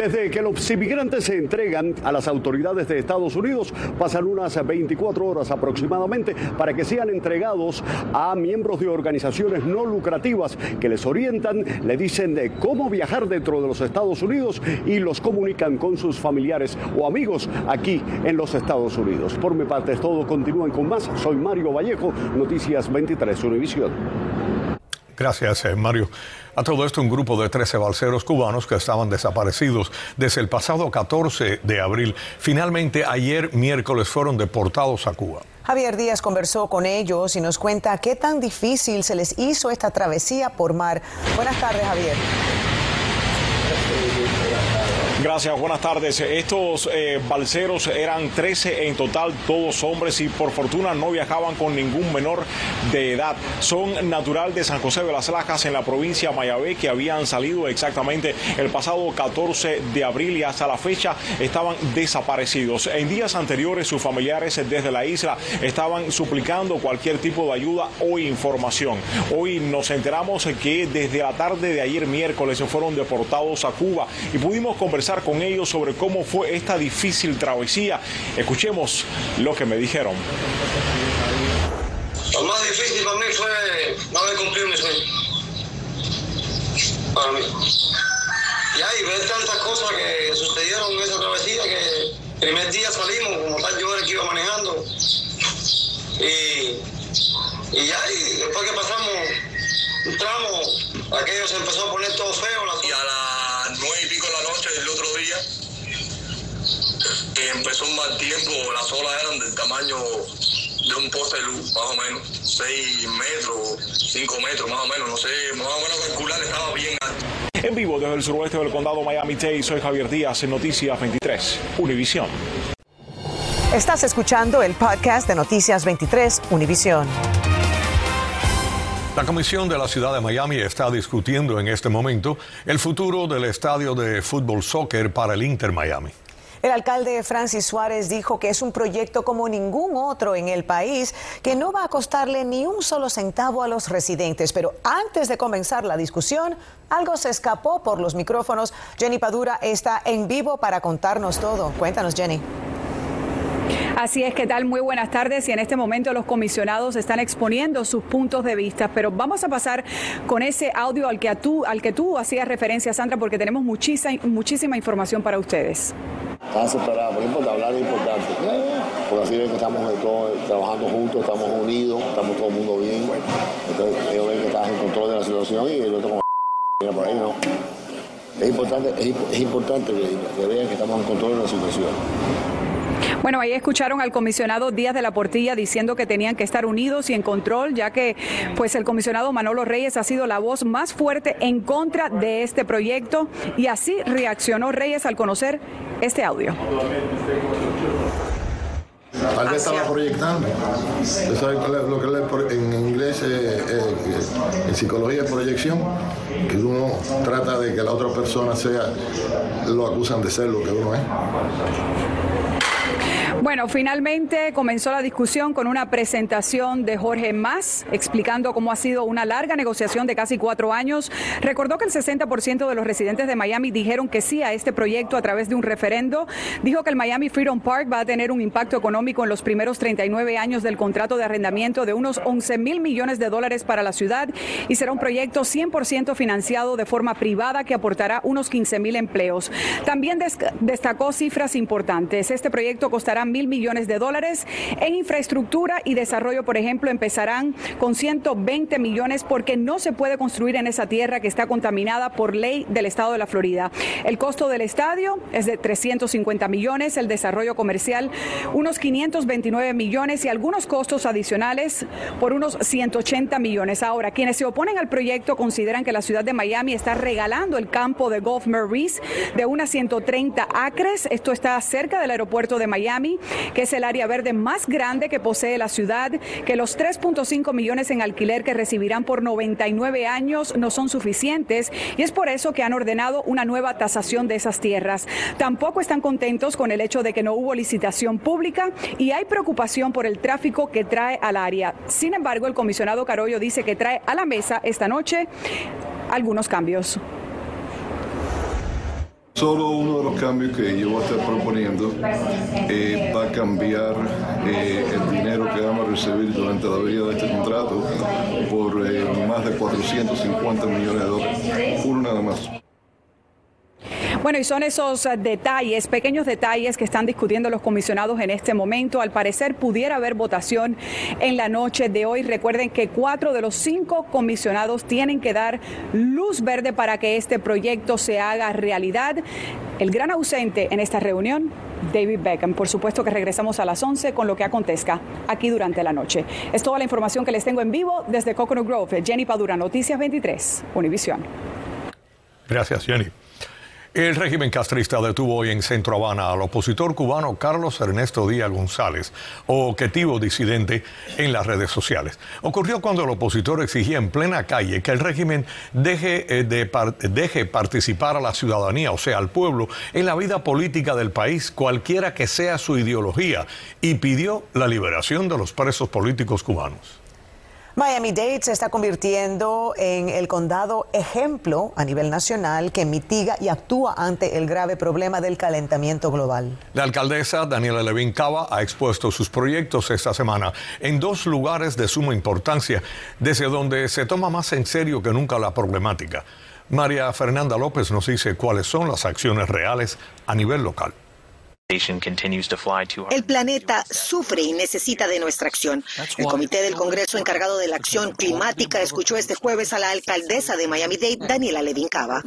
Desde 0.00 0.30
que 0.30 0.40
los 0.40 0.70
inmigrantes 0.70 1.24
se 1.24 1.36
entregan 1.36 1.94
a 2.02 2.10
las 2.10 2.26
autoridades 2.26 2.88
de 2.88 3.00
Estados 3.00 3.36
Unidos, 3.36 3.70
pasan 3.98 4.24
unas 4.24 4.66
24 4.66 5.26
horas 5.26 5.50
aproximadamente 5.50 6.34
para 6.56 6.72
que 6.72 6.86
sean 6.86 7.10
entregados 7.10 7.84
a 8.14 8.34
miembros 8.34 8.80
de 8.80 8.88
organizaciones 8.88 9.62
no 9.62 9.84
lucrativas 9.84 10.56
que 10.80 10.88
les 10.88 11.04
orientan, 11.04 11.66
le 11.84 11.98
dicen 11.98 12.34
de 12.34 12.52
cómo 12.52 12.88
viajar 12.88 13.28
dentro 13.28 13.60
de 13.60 13.68
los 13.68 13.82
Estados 13.82 14.22
Unidos 14.22 14.62
y 14.86 15.00
los 15.00 15.20
comunican 15.20 15.76
con 15.76 15.98
sus 15.98 16.18
familiares 16.18 16.78
o 16.96 17.06
amigos 17.06 17.50
aquí 17.68 18.00
en 18.24 18.38
los 18.38 18.54
Estados 18.54 18.96
Unidos. 18.96 19.34
Por 19.34 19.54
mi 19.54 19.66
parte 19.66 19.92
es 19.92 20.00
todo, 20.00 20.26
continúen 20.26 20.70
con 20.70 20.88
más. 20.88 21.10
Soy 21.16 21.36
Mario 21.36 21.74
Vallejo, 21.74 22.10
Noticias 22.38 22.90
23 22.90 23.44
Univisión. 23.44 24.59
Gracias, 25.20 25.66
eh, 25.66 25.76
Mario. 25.76 26.08
A 26.56 26.64
todo 26.64 26.86
esto, 26.86 27.02
un 27.02 27.10
grupo 27.10 27.40
de 27.42 27.50
13 27.50 27.76
balseros 27.76 28.24
cubanos 28.24 28.66
que 28.66 28.76
estaban 28.76 29.10
desaparecidos 29.10 29.92
desde 30.16 30.40
el 30.40 30.48
pasado 30.48 30.90
14 30.90 31.60
de 31.62 31.78
abril, 31.78 32.14
finalmente 32.38 33.04
ayer 33.04 33.52
miércoles 33.52 34.08
fueron 34.08 34.38
deportados 34.38 35.06
a 35.06 35.12
Cuba. 35.12 35.42
Javier 35.64 35.98
Díaz 35.98 36.22
conversó 36.22 36.68
con 36.68 36.86
ellos 36.86 37.36
y 37.36 37.42
nos 37.42 37.58
cuenta 37.58 37.98
qué 37.98 38.16
tan 38.16 38.40
difícil 38.40 39.04
se 39.04 39.14
les 39.14 39.38
hizo 39.38 39.70
esta 39.70 39.90
travesía 39.90 40.48
por 40.56 40.72
mar. 40.72 41.02
Buenas 41.36 41.60
tardes, 41.60 41.82
Javier. 41.82 42.16
Gracias, 45.22 45.60
buenas 45.60 45.82
tardes. 45.82 46.18
Estos 46.20 46.88
eh, 46.90 47.20
balseros 47.28 47.88
eran 47.88 48.30
13 48.30 48.86
en 48.86 48.96
total, 48.96 49.34
todos 49.46 49.84
hombres 49.84 50.18
y 50.22 50.30
por 50.30 50.50
fortuna 50.50 50.94
no 50.94 51.10
viajaban 51.10 51.56
con 51.56 51.76
ningún 51.76 52.10
menor 52.14 52.44
de 52.90 53.12
edad. 53.12 53.36
Son 53.58 54.08
natural 54.08 54.54
de 54.54 54.64
San 54.64 54.80
José 54.80 55.02
de 55.02 55.12
las 55.12 55.28
Lajas 55.28 55.66
en 55.66 55.74
la 55.74 55.82
provincia 55.82 56.30
de 56.30 56.36
Mayabé 56.36 56.74
que 56.74 56.88
habían 56.88 57.26
salido 57.26 57.68
exactamente 57.68 58.34
el 58.56 58.70
pasado 58.70 59.12
14 59.14 59.82
de 59.92 60.04
abril 60.04 60.38
y 60.38 60.42
hasta 60.42 60.66
la 60.66 60.78
fecha 60.78 61.14
estaban 61.38 61.76
desaparecidos. 61.94 62.86
En 62.86 63.10
días 63.10 63.34
anteriores 63.34 63.88
sus 63.88 64.00
familiares 64.00 64.56
desde 64.70 64.90
la 64.90 65.04
isla 65.04 65.36
estaban 65.60 66.10
suplicando 66.12 66.76
cualquier 66.76 67.18
tipo 67.18 67.44
de 67.44 67.52
ayuda 67.52 67.90
o 68.00 68.18
información. 68.18 68.96
Hoy 69.36 69.60
nos 69.60 69.90
enteramos 69.90 70.48
que 70.62 70.86
desde 70.86 71.18
la 71.18 71.32
tarde 71.32 71.74
de 71.74 71.82
ayer 71.82 72.06
miércoles 72.06 72.56
se 72.56 72.64
fueron 72.64 72.96
deportados 72.96 73.66
a 73.66 73.70
Cuba 73.72 74.06
y 74.32 74.38
pudimos 74.38 74.78
conversar 74.78 75.09
con 75.18 75.42
ellos 75.42 75.68
sobre 75.68 75.94
cómo 75.94 76.24
fue 76.24 76.54
esta 76.54 76.78
difícil 76.78 77.38
travesía. 77.38 78.00
Escuchemos 78.36 79.04
lo 79.38 79.54
que 79.54 79.66
me 79.66 79.76
dijeron. 79.76 80.14
Lo 82.32 82.44
más 82.44 82.62
difícil 82.62 83.04
para 83.04 83.16
mí 83.16 83.26
fue 83.32 83.50
no 84.12 84.18
haber 84.20 84.36
cumplido 84.36 84.68
mi 84.68 84.76
sueño. 84.76 85.04
Para 87.12 87.32
mí. 87.32 87.40
Y 87.40 88.82
ahí 88.82 89.02
ver 89.04 89.28
tantas 89.28 89.56
cosas 89.58 89.90
que 89.90 90.36
sucedieron 90.36 90.92
en 90.92 91.00
esa 91.00 91.18
travesía 91.18 91.62
que 91.64 91.76
el 91.76 92.18
primer 92.38 92.70
día 92.70 92.90
salimos, 92.90 93.36
como 93.38 93.56
tal 93.56 93.78
yo 93.80 93.96
el 93.96 94.04
que 94.04 94.10
iba 94.12 94.24
manejando. 94.24 94.84
Y, 96.20 96.76
y 97.72 97.86
después 98.38 98.70
que 98.70 98.76
pasamos 98.76 99.08
un 100.06 100.18
tramo, 100.18 101.18
aquello 101.20 101.48
se 101.48 101.56
empezó 101.56 101.88
a 101.88 101.92
poner 101.92 102.14
todo 102.16 102.32
feo. 102.32 102.60
Que 107.40 107.58
empezó 107.58 107.84
un 107.84 107.96
mal 107.96 108.16
tiempo, 108.18 108.50
las 108.72 108.92
olas 108.92 109.12
eran 109.22 109.38
del 109.38 109.54
tamaño 109.54 109.96
de 109.96 110.94
un 110.94 111.10
poste 111.10 111.36
de 111.36 111.42
luz, 111.44 111.72
más 111.74 111.84
o 111.84 111.96
menos, 111.96 112.22
6 112.42 113.08
metros, 113.08 114.10
5 114.12 114.34
metros, 114.40 114.70
más 114.70 114.80
o 114.80 114.88
menos, 114.88 115.08
no 115.08 115.16
sé, 115.16 115.28
más 115.56 115.66
o 115.66 115.80
menos 115.80 116.00
calcular, 116.08 116.42
estaba 116.42 116.74
bien 116.74 116.98
alto. 117.00 117.24
En 117.54 117.74
vivo 117.74 117.98
desde 117.98 118.14
el 118.14 118.22
suroeste 118.22 118.58
del 118.58 118.70
condado 118.70 119.02
Miami-Dade, 119.02 119.62
soy 119.62 119.80
Javier 119.80 120.08
Díaz 120.08 120.42
en 120.42 120.50
Noticias 120.50 121.00
23, 121.00 121.60
Univisión. 121.78 122.26
Estás 123.74 124.02
escuchando 124.04 124.62
el 124.62 124.74
podcast 124.74 125.28
de 125.28 125.34
Noticias 125.34 125.84
23, 125.84 126.42
Univisión. 126.50 127.06
La 129.16 129.24
Comisión 129.24 129.68
de 129.68 129.78
la 129.78 129.88
Ciudad 129.88 130.12
de 130.14 130.20
Miami 130.20 130.56
está 130.56 130.90
discutiendo 130.90 131.58
en 131.58 131.68
este 131.68 131.88
momento 131.88 132.38
el 132.66 132.78
futuro 132.78 133.26
del 133.26 133.44
estadio 133.44 133.94
de 133.94 134.22
fútbol 134.22 134.62
soccer 134.62 135.12
para 135.12 135.34
el 135.34 135.42
Inter 135.42 135.72
Miami. 135.72 136.10
El 136.62 136.72
alcalde 136.72 137.22
Francis 137.22 137.64
Suárez 137.64 138.10
dijo 138.10 138.38
que 138.38 138.50
es 138.50 138.60
un 138.60 138.70
proyecto 138.70 139.22
como 139.22 139.48
ningún 139.48 139.96
otro 139.96 140.34
en 140.34 140.48
el 140.48 140.64
país, 140.64 141.14
que 141.42 141.56
no 141.56 141.72
va 141.72 141.84
a 141.84 141.88
costarle 141.88 142.44
ni 142.44 142.66
un 142.66 142.82
solo 142.82 143.08
centavo 143.08 143.62
a 143.62 143.68
los 143.68 143.88
residentes. 143.88 144.52
Pero 144.52 144.74
antes 144.84 145.28
de 145.28 145.38
comenzar 145.38 145.84
la 145.84 145.96
discusión, 145.96 146.54
algo 146.90 147.16
se 147.16 147.30
escapó 147.30 147.82
por 147.82 147.98
los 147.98 148.14
micrófonos. 148.14 148.74
Jenny 148.98 149.18
Padura 149.18 149.58
está 149.62 150.02
en 150.04 150.28
vivo 150.28 150.58
para 150.58 150.82
contarnos 150.82 151.38
todo. 151.38 151.72
Cuéntanos, 151.78 152.14
Jenny. 152.14 152.40
Así 153.96 154.22
es, 154.22 154.34
¿qué 154.34 154.46
tal? 154.46 154.66
Muy 154.66 154.80
buenas 154.80 155.10
tardes. 155.10 155.48
Y 155.48 155.52
en 155.52 155.60
este 155.60 155.76
momento 155.76 156.12
los 156.12 156.26
comisionados 156.26 156.94
están 156.96 157.20
exponiendo 157.20 157.86
sus 157.86 158.02
puntos 158.02 158.44
de 158.44 158.54
vista, 158.54 158.88
pero 158.94 159.10
vamos 159.10 159.44
a 159.44 159.48
pasar 159.48 159.84
con 160.26 160.42
ese 160.42 160.72
audio 160.74 161.08
al 161.08 161.18
que 161.18 161.34
tú, 161.36 162.18
hacías 162.18 162.46
referencia, 162.46 162.92
Sandra, 162.92 163.16
porque 163.16 163.38
tenemos 163.38 163.62
muchísima 163.62 164.76
información 164.76 165.22
para 165.22 165.38
ustedes. 165.38 165.94
Están 166.42 166.64
desesperados, 166.64 167.14
porque 167.14 167.28
importa, 167.28 167.52
hablar 167.52 167.74
es 167.74 167.80
importante. 167.80 168.26
Porque 169.08 169.24
así 169.24 169.36
ven 169.36 169.48
que 169.48 169.54
estamos 169.54 170.00
todos 170.00 170.46
trabajando 170.46 170.88
juntos, 170.88 171.20
estamos 171.20 171.48
unidos, 171.62 172.02
estamos 172.02 172.36
todo 172.36 172.48
el 172.48 172.54
mundo 172.54 172.76
bien. 172.78 173.10
Entonces 173.70 173.96
ellos 174.12 174.26
ven 174.26 174.40
que 174.40 174.46
estás 174.46 174.68
en 174.68 174.78
control 174.78 175.10
de 175.10 175.16
la 175.16 175.24
situación 175.24 175.68
y 175.68 175.80
el 175.80 175.94
otro 175.94 176.08
como 176.08 176.22
por 176.94 177.06
ahí 177.06 177.14
no. 177.14 177.34
Es 178.40 178.48
importante, 178.48 178.94
es, 178.98 179.40
importante 179.40 179.92
que 179.92 180.46
vean 180.46 180.66
que 180.66 180.72
estamos 180.72 181.00
en 181.00 181.06
control 181.06 181.36
de 181.36 181.42
la 181.42 181.48
situación. 181.48 182.59
Bueno, 183.22 183.40
ahí 183.40 183.52
escucharon 183.52 184.00
al 184.00 184.12
comisionado 184.12 184.70
Díaz 184.70 184.94
de 184.94 185.02
la 185.02 185.12
Portilla 185.12 185.54
diciendo 185.54 185.96
que 185.96 186.06
tenían 186.06 186.36
que 186.36 186.44
estar 186.44 186.66
unidos 186.66 187.10
y 187.10 187.14
en 187.14 187.22
control, 187.22 187.74
ya 187.74 187.90
que 187.90 188.16
pues 188.56 188.74
el 188.74 188.84
comisionado 188.84 189.32
Manolo 189.32 189.64
Reyes 189.64 189.96
ha 189.96 190.04
sido 190.04 190.26
la 190.26 190.38
voz 190.38 190.64
más 190.64 190.92
fuerte 190.92 191.36
en 191.40 191.60
contra 191.60 192.08
de 192.08 192.42
este 192.42 192.64
proyecto 192.64 193.28
y 193.56 193.66
así 193.66 193.96
reaccionó 194.04 194.72
Reyes 194.72 195.06
al 195.06 195.16
conocer 195.16 195.60
este 196.00 196.24
audio. 196.24 196.54
Tal 199.12 199.48
vez 199.48 199.56
estaba 199.56 199.84
proyectando. 199.90 200.48
¿Sabes 201.04 201.58
lo 201.88 202.00
que 202.00 202.54
en 202.54 202.72
inglés, 202.72 203.22
en 203.22 204.74
psicología 204.74 205.24
es 205.24 205.30
proyección? 205.30 205.78
Que 206.48 206.56
uno 206.56 206.90
trata 207.24 207.58
de 207.58 207.74
que 207.74 207.82
la 207.82 207.92
otra 207.92 208.08
persona 208.08 208.56
sea, 208.56 208.92
lo 209.66 209.86
acusan 209.86 210.22
de 210.22 210.30
ser 210.30 210.48
lo 210.48 210.62
que 210.62 210.70
uno 210.70 210.94
es. 210.94 211.00
Bueno, 213.42 213.68
finalmente 213.68 214.52
comenzó 214.52 214.90
la 214.90 215.00
discusión 215.00 215.54
con 215.54 215.66
una 215.66 215.88
presentación 215.88 216.84
de 216.84 216.98
Jorge 216.98 217.32
Más, 217.32 217.86
explicando 217.90 218.52
cómo 218.52 218.70
ha 218.70 218.76
sido 218.76 219.04
una 219.04 219.24
larga 219.24 219.56
negociación 219.56 220.06
de 220.06 220.14
casi 220.14 220.36
cuatro 220.36 220.74
años. 220.74 221.10
Recordó 221.40 221.78
que 221.78 221.86
el 221.86 221.90
60% 221.90 222.68
de 222.68 222.74
los 222.74 222.86
residentes 222.86 223.26
de 223.26 223.36
Miami 223.36 223.70
dijeron 223.70 224.10
que 224.10 224.20
sí 224.20 224.42
a 224.42 224.52
este 224.52 224.74
proyecto 224.74 225.16
a 225.16 225.22
través 225.22 225.48
de 225.48 225.54
un 225.54 225.62
referendo. 225.62 226.28
Dijo 226.62 226.84
que 226.84 226.90
el 226.90 226.96
Miami 226.96 227.30
Freedom 227.30 227.60
Park 227.60 227.90
va 227.90 228.00
a 228.00 228.04
tener 228.04 228.30
un 228.30 228.42
impacto 228.42 228.76
económico 228.76 229.22
en 229.22 229.30
los 229.30 229.40
primeros 229.40 229.78
39 229.78 230.36
años 230.36 230.62
del 230.62 230.76
contrato 230.76 231.16
de 231.16 231.24
arrendamiento 231.24 231.86
de 231.86 231.94
unos 231.94 232.20
11 232.22 232.58
mil 232.58 232.80
millones 232.80 233.18
de 233.18 233.30
dólares 233.30 233.64
para 233.64 233.82
la 233.82 233.94
ciudad 233.94 234.28
y 234.68 234.74
será 234.74 234.92
un 234.92 234.98
proyecto 234.98 235.40
100% 235.40 236.14
financiado 236.14 236.76
de 236.76 236.84
forma 236.84 237.14
privada 237.14 237.64
que 237.64 237.72
aportará 237.72 238.20
unos 238.22 238.50
15 238.50 238.80
mil 238.80 238.96
empleos. 238.96 239.50
También 239.86 240.18
destacó 240.60 241.12
cifras 241.12 241.56
importantes. 241.56 242.30
Este 242.30 242.50
proyecto 242.50 242.90
costará 242.90 243.24
mil 243.30 243.48
millones 243.48 243.86
de 243.86 243.98
dólares. 243.98 244.46
En 244.80 244.94
infraestructura 244.94 245.82
y 245.84 245.94
desarrollo, 245.94 246.44
por 246.44 246.56
ejemplo, 246.56 246.90
empezarán 246.90 247.54
con 247.78 247.94
120 247.94 248.78
millones 248.78 249.24
porque 249.24 249.56
no 249.56 249.78
se 249.78 249.92
puede 249.92 250.18
construir 250.18 250.56
en 250.56 250.66
esa 250.66 250.86
tierra 250.86 251.20
que 251.20 251.28
está 251.28 251.46
contaminada 251.46 252.10
por 252.10 252.34
ley 252.34 252.66
del 252.68 252.86
estado 252.86 253.12
de 253.12 253.18
la 253.18 253.26
Florida. 253.26 253.70
El 254.04 254.18
costo 254.18 254.48
del 254.48 254.60
estadio 254.60 255.18
es 255.32 255.46
de 255.46 255.56
350 255.56 256.48
millones, 256.48 256.96
el 256.96 257.08
desarrollo 257.08 257.54
comercial 257.54 258.10
unos 258.52 258.78
529 258.78 259.74
millones 259.74 260.24
y 260.24 260.28
algunos 260.28 260.66
costos 260.66 261.06
adicionales 261.06 261.86
por 262.18 262.32
unos 262.32 262.58
180 262.60 263.38
millones. 263.38 263.82
Ahora, 263.82 264.10
quienes 264.10 264.36
se 264.36 264.44
oponen 264.44 264.78
al 264.78 264.88
proyecto 264.88 265.36
consideran 265.36 265.84
que 265.84 265.92
la 265.92 266.02
ciudad 266.02 266.24
de 266.24 266.32
Miami 266.32 266.72
está 266.72 266.94
regalando 266.94 267.58
el 267.58 267.68
campo 267.68 268.10
de 268.10 268.20
Gulf 268.20 268.46
Maurice 268.46 269.00
de 269.36 269.46
unas 269.46 269.70
130 269.70 270.48
acres. 270.52 271.06
Esto 271.10 271.32
está 271.32 271.60
cerca 271.60 272.00
del 272.00 272.10
aeropuerto 272.10 272.58
de 272.58 272.66
Miami 272.66 273.18
que 273.54 273.62
es 273.62 273.72
el 273.72 273.84
área 273.84 274.06
verde 274.06 274.32
más 274.32 274.66
grande 274.66 275.08
que 275.08 275.20
posee 275.20 275.58
la 275.58 275.68
ciudad, 275.68 276.12
que 276.44 276.56
los 276.56 276.78
3.5 276.78 277.52
millones 277.52 277.90
en 277.90 278.02
alquiler 278.02 278.44
que 278.44 278.54
recibirán 278.54 279.04
por 279.04 279.22
99 279.22 280.06
años 280.06 280.56
no 280.56 280.70
son 280.70 280.88
suficientes 280.88 281.72
y 281.96 282.02
es 282.02 282.12
por 282.12 282.28
eso 282.28 282.52
que 282.52 282.62
han 282.62 282.72
ordenado 282.72 283.22
una 283.22 283.44
nueva 283.44 283.78
tasación 283.78 284.28
de 284.28 284.36
esas 284.36 284.60
tierras. 284.60 285.06
Tampoco 285.38 285.80
están 285.80 286.00
contentos 286.00 286.56
con 286.56 286.70
el 286.70 286.80
hecho 286.80 287.02
de 287.02 287.12
que 287.12 287.22
no 287.22 287.34
hubo 287.34 287.54
licitación 287.54 288.18
pública 288.18 288.70
y 288.98 289.10
hay 289.12 289.24
preocupación 289.24 289.92
por 289.92 290.06
el 290.06 290.18
tráfico 290.18 290.70
que 290.70 290.84
trae 290.84 291.18
al 291.22 291.36
área. 291.36 291.74
Sin 291.86 292.14
embargo, 292.14 292.46
el 292.46 292.54
comisionado 292.54 293.04
Carollo 293.04 293.38
dice 293.38 293.62
que 293.62 293.76
trae 293.76 294.00
a 294.06 294.14
la 294.14 294.24
mesa 294.24 294.60
esta 294.62 294.88
noche 294.88 295.26
algunos 296.10 296.48
cambios. 296.48 296.98
Solo 299.40 299.70
uno 299.70 299.96
de 299.96 300.04
los 300.04 300.20
cambios 300.20 300.54
que 300.54 300.78
yo 300.78 300.90
voy 300.90 301.02
a 301.02 301.06
estar 301.06 301.26
proponiendo 301.26 301.94
eh, 302.68 303.10
va 303.16 303.24
a 303.24 303.32
cambiar 303.32 303.94
eh, 304.46 304.84
el 304.92 305.10
dinero 305.10 305.48
que 305.54 305.62
vamos 305.62 305.88
a 305.88 305.90
recibir 305.92 306.34
durante 306.34 306.68
la 306.68 306.76
vida 306.76 307.06
de 307.06 307.12
este 307.16 307.30
contrato 307.30 307.82
por 308.50 308.86
eh, 308.86 309.26
más 309.26 309.42
de 309.46 309.52
450 309.52 310.66
millones 310.66 311.00
de 311.00 311.08
dólares. 311.08 311.82
Uno 311.86 312.02
nada 312.02 312.20
más. 312.20 312.59
Bueno, 314.22 314.38
y 314.38 314.44
son 314.44 314.62
esos 314.62 315.06
eh, 315.06 315.16
detalles, 315.16 315.86
pequeños 315.86 316.26
detalles 316.26 316.76
que 316.76 316.84
están 316.84 317.06
discutiendo 317.06 317.48
los 317.48 317.62
comisionados 317.62 318.20
en 318.20 318.28
este 318.28 318.52
momento. 318.52 319.00
Al 319.00 319.10
parecer 319.10 319.54
pudiera 319.54 319.96
haber 319.96 320.12
votación 320.12 320.76
en 321.20 321.38
la 321.38 321.48
noche 321.48 321.88
de 321.88 322.04
hoy. 322.04 322.20
Recuerden 322.20 322.68
que 322.68 322.88
cuatro 322.88 323.32
de 323.32 323.40
los 323.40 323.54
cinco 323.54 324.04
comisionados 324.12 324.84
tienen 324.84 325.20
que 325.20 325.32
dar 325.32 325.58
luz 325.94 326.42
verde 326.42 326.74
para 326.74 326.98
que 326.98 327.16
este 327.16 327.38
proyecto 327.38 327.96
se 327.96 328.20
haga 328.20 328.52
realidad. 328.52 329.16
El 329.78 329.90
gran 329.90 330.10
ausente 330.10 330.68
en 330.70 330.80
esta 330.80 331.00
reunión, 331.00 331.50
David 331.90 332.18
Beckham. 332.22 332.52
Por 332.52 332.68
supuesto 332.68 333.02
que 333.02 333.08
regresamos 333.08 333.58
a 333.58 333.64
las 333.64 333.82
11 333.82 334.12
con 334.12 334.26
lo 334.26 334.36
que 334.36 334.44
acontezca 334.44 335.00
aquí 335.28 335.48
durante 335.48 335.82
la 335.82 335.94
noche. 335.94 336.26
Es 336.52 336.62
toda 336.62 336.76
la 336.76 336.84
información 336.84 337.24
que 337.24 337.32
les 337.32 337.42
tengo 337.42 337.62
en 337.62 337.70
vivo 337.70 338.04
desde 338.06 338.34
Coconut 338.34 338.66
Grove. 338.66 339.02
Jenny 339.02 339.24
Padura, 339.24 339.56
Noticias 339.56 339.98
23, 339.98 340.64
Univisión. 340.74 341.24
Gracias, 342.46 342.84
Jenny. 342.84 343.06
El 343.92 344.14
régimen 344.14 344.50
castrista 344.50 345.00
detuvo 345.00 345.34
hoy 345.34 345.50
en 345.50 345.62
Centro 345.62 345.96
Habana 345.96 346.30
al 346.30 346.40
opositor 346.42 346.94
cubano 346.94 347.34
Carlos 347.34 347.80
Ernesto 347.80 348.28
Díaz 348.28 348.48
González, 348.48 349.12
objetivo 349.48 350.20
disidente 350.20 350.84
en 351.16 351.32
las 351.32 351.44
redes 351.44 351.72
sociales. 351.72 352.16
Ocurrió 352.42 352.80
cuando 352.80 353.02
el 353.02 353.10
opositor 353.10 353.60
exigía 353.60 353.98
en 353.98 354.10
plena 354.10 354.46
calle 354.46 354.80
que 354.80 354.92
el 354.92 355.00
régimen 355.00 355.44
deje, 355.72 356.38
eh, 356.38 356.44
de 356.44 356.70
deje 357.08 357.46
participar 357.46 358.16
a 358.16 358.20
la 358.20 358.32
ciudadanía, 358.32 358.92
o 358.92 358.98
sea, 358.98 359.18
al 359.18 359.28
pueblo, 359.28 359.68
en 359.92 360.06
la 360.06 360.14
vida 360.14 360.44
política 360.44 360.94
del 360.94 361.10
país, 361.10 361.50
cualquiera 361.50 362.14
que 362.14 362.28
sea 362.28 362.58
su 362.58 362.78
ideología, 362.78 363.48
y 363.80 363.94
pidió 363.94 364.44
la 364.54 364.68
liberación 364.68 365.28
de 365.28 365.36
los 365.36 365.52
presos 365.52 365.88
políticos 365.88 366.44
cubanos. 366.44 367.00
Miami-Dade 367.76 368.42
se 368.42 368.52
está 368.52 368.68
convirtiendo 368.68 369.74
en 369.76 370.08
el 370.08 370.26
condado 370.26 370.88
ejemplo 370.92 371.72
a 371.76 371.84
nivel 371.84 372.10
nacional 372.10 372.72
que 372.72 372.84
mitiga 372.84 373.36
y 373.40 373.46
actúa 373.46 373.94
ante 373.96 374.36
el 374.36 374.46
grave 374.46 374.76
problema 374.76 375.20
del 375.20 375.36
calentamiento 375.36 376.10
global. 376.10 376.58
La 376.74 376.82
alcaldesa 376.82 377.46
Daniela 377.46 377.84
Levin 377.84 378.12
Cava 378.12 378.48
ha 378.50 378.60
expuesto 378.62 379.12
sus 379.12 379.30
proyectos 379.30 379.90
esta 379.92 380.12
semana 380.12 380.52
en 380.80 380.98
dos 380.98 381.26
lugares 381.26 381.76
de 381.76 381.86
suma 381.86 382.12
importancia, 382.12 382.82
desde 383.20 383.44
donde 383.46 383.88
se 383.88 384.04
toma 384.04 384.30
más 384.30 384.52
en 384.52 384.66
serio 384.66 385.00
que 385.00 385.12
nunca 385.12 385.38
la 385.38 385.54
problemática. 385.54 386.24
María 386.70 387.12
Fernanda 387.12 387.56
López 387.56 387.92
nos 387.92 388.06
dice 388.06 388.34
cuáles 388.34 388.66
son 388.66 388.88
las 388.88 389.04
acciones 389.04 389.48
reales 389.48 389.96
a 390.26 390.34
nivel 390.34 390.64
local. 390.64 390.92
El 393.10 393.22
planeta 393.22 393.84
sufre 393.88 394.42
y 394.42 394.52
necesita 394.52 395.06
de 395.06 395.20
nuestra 395.20 395.46
acción. 395.46 395.84
El 396.18 396.26
Comité 396.26 396.62
del 396.62 396.74
Congreso 396.74 397.16
encargado 397.16 397.58
de 397.58 397.68
la 397.68 397.76
acción 397.76 398.10
climática 398.12 398.82
escuchó 398.82 399.16
este 399.16 399.36
jueves 399.36 399.72
a 399.72 399.78
la 399.78 399.90
alcaldesa 399.90 400.56
de 400.56 400.66
Miami-Dade, 400.66 401.28
Daniela 401.28 401.62
Levin 401.62 401.86
Cava. 401.86 402.22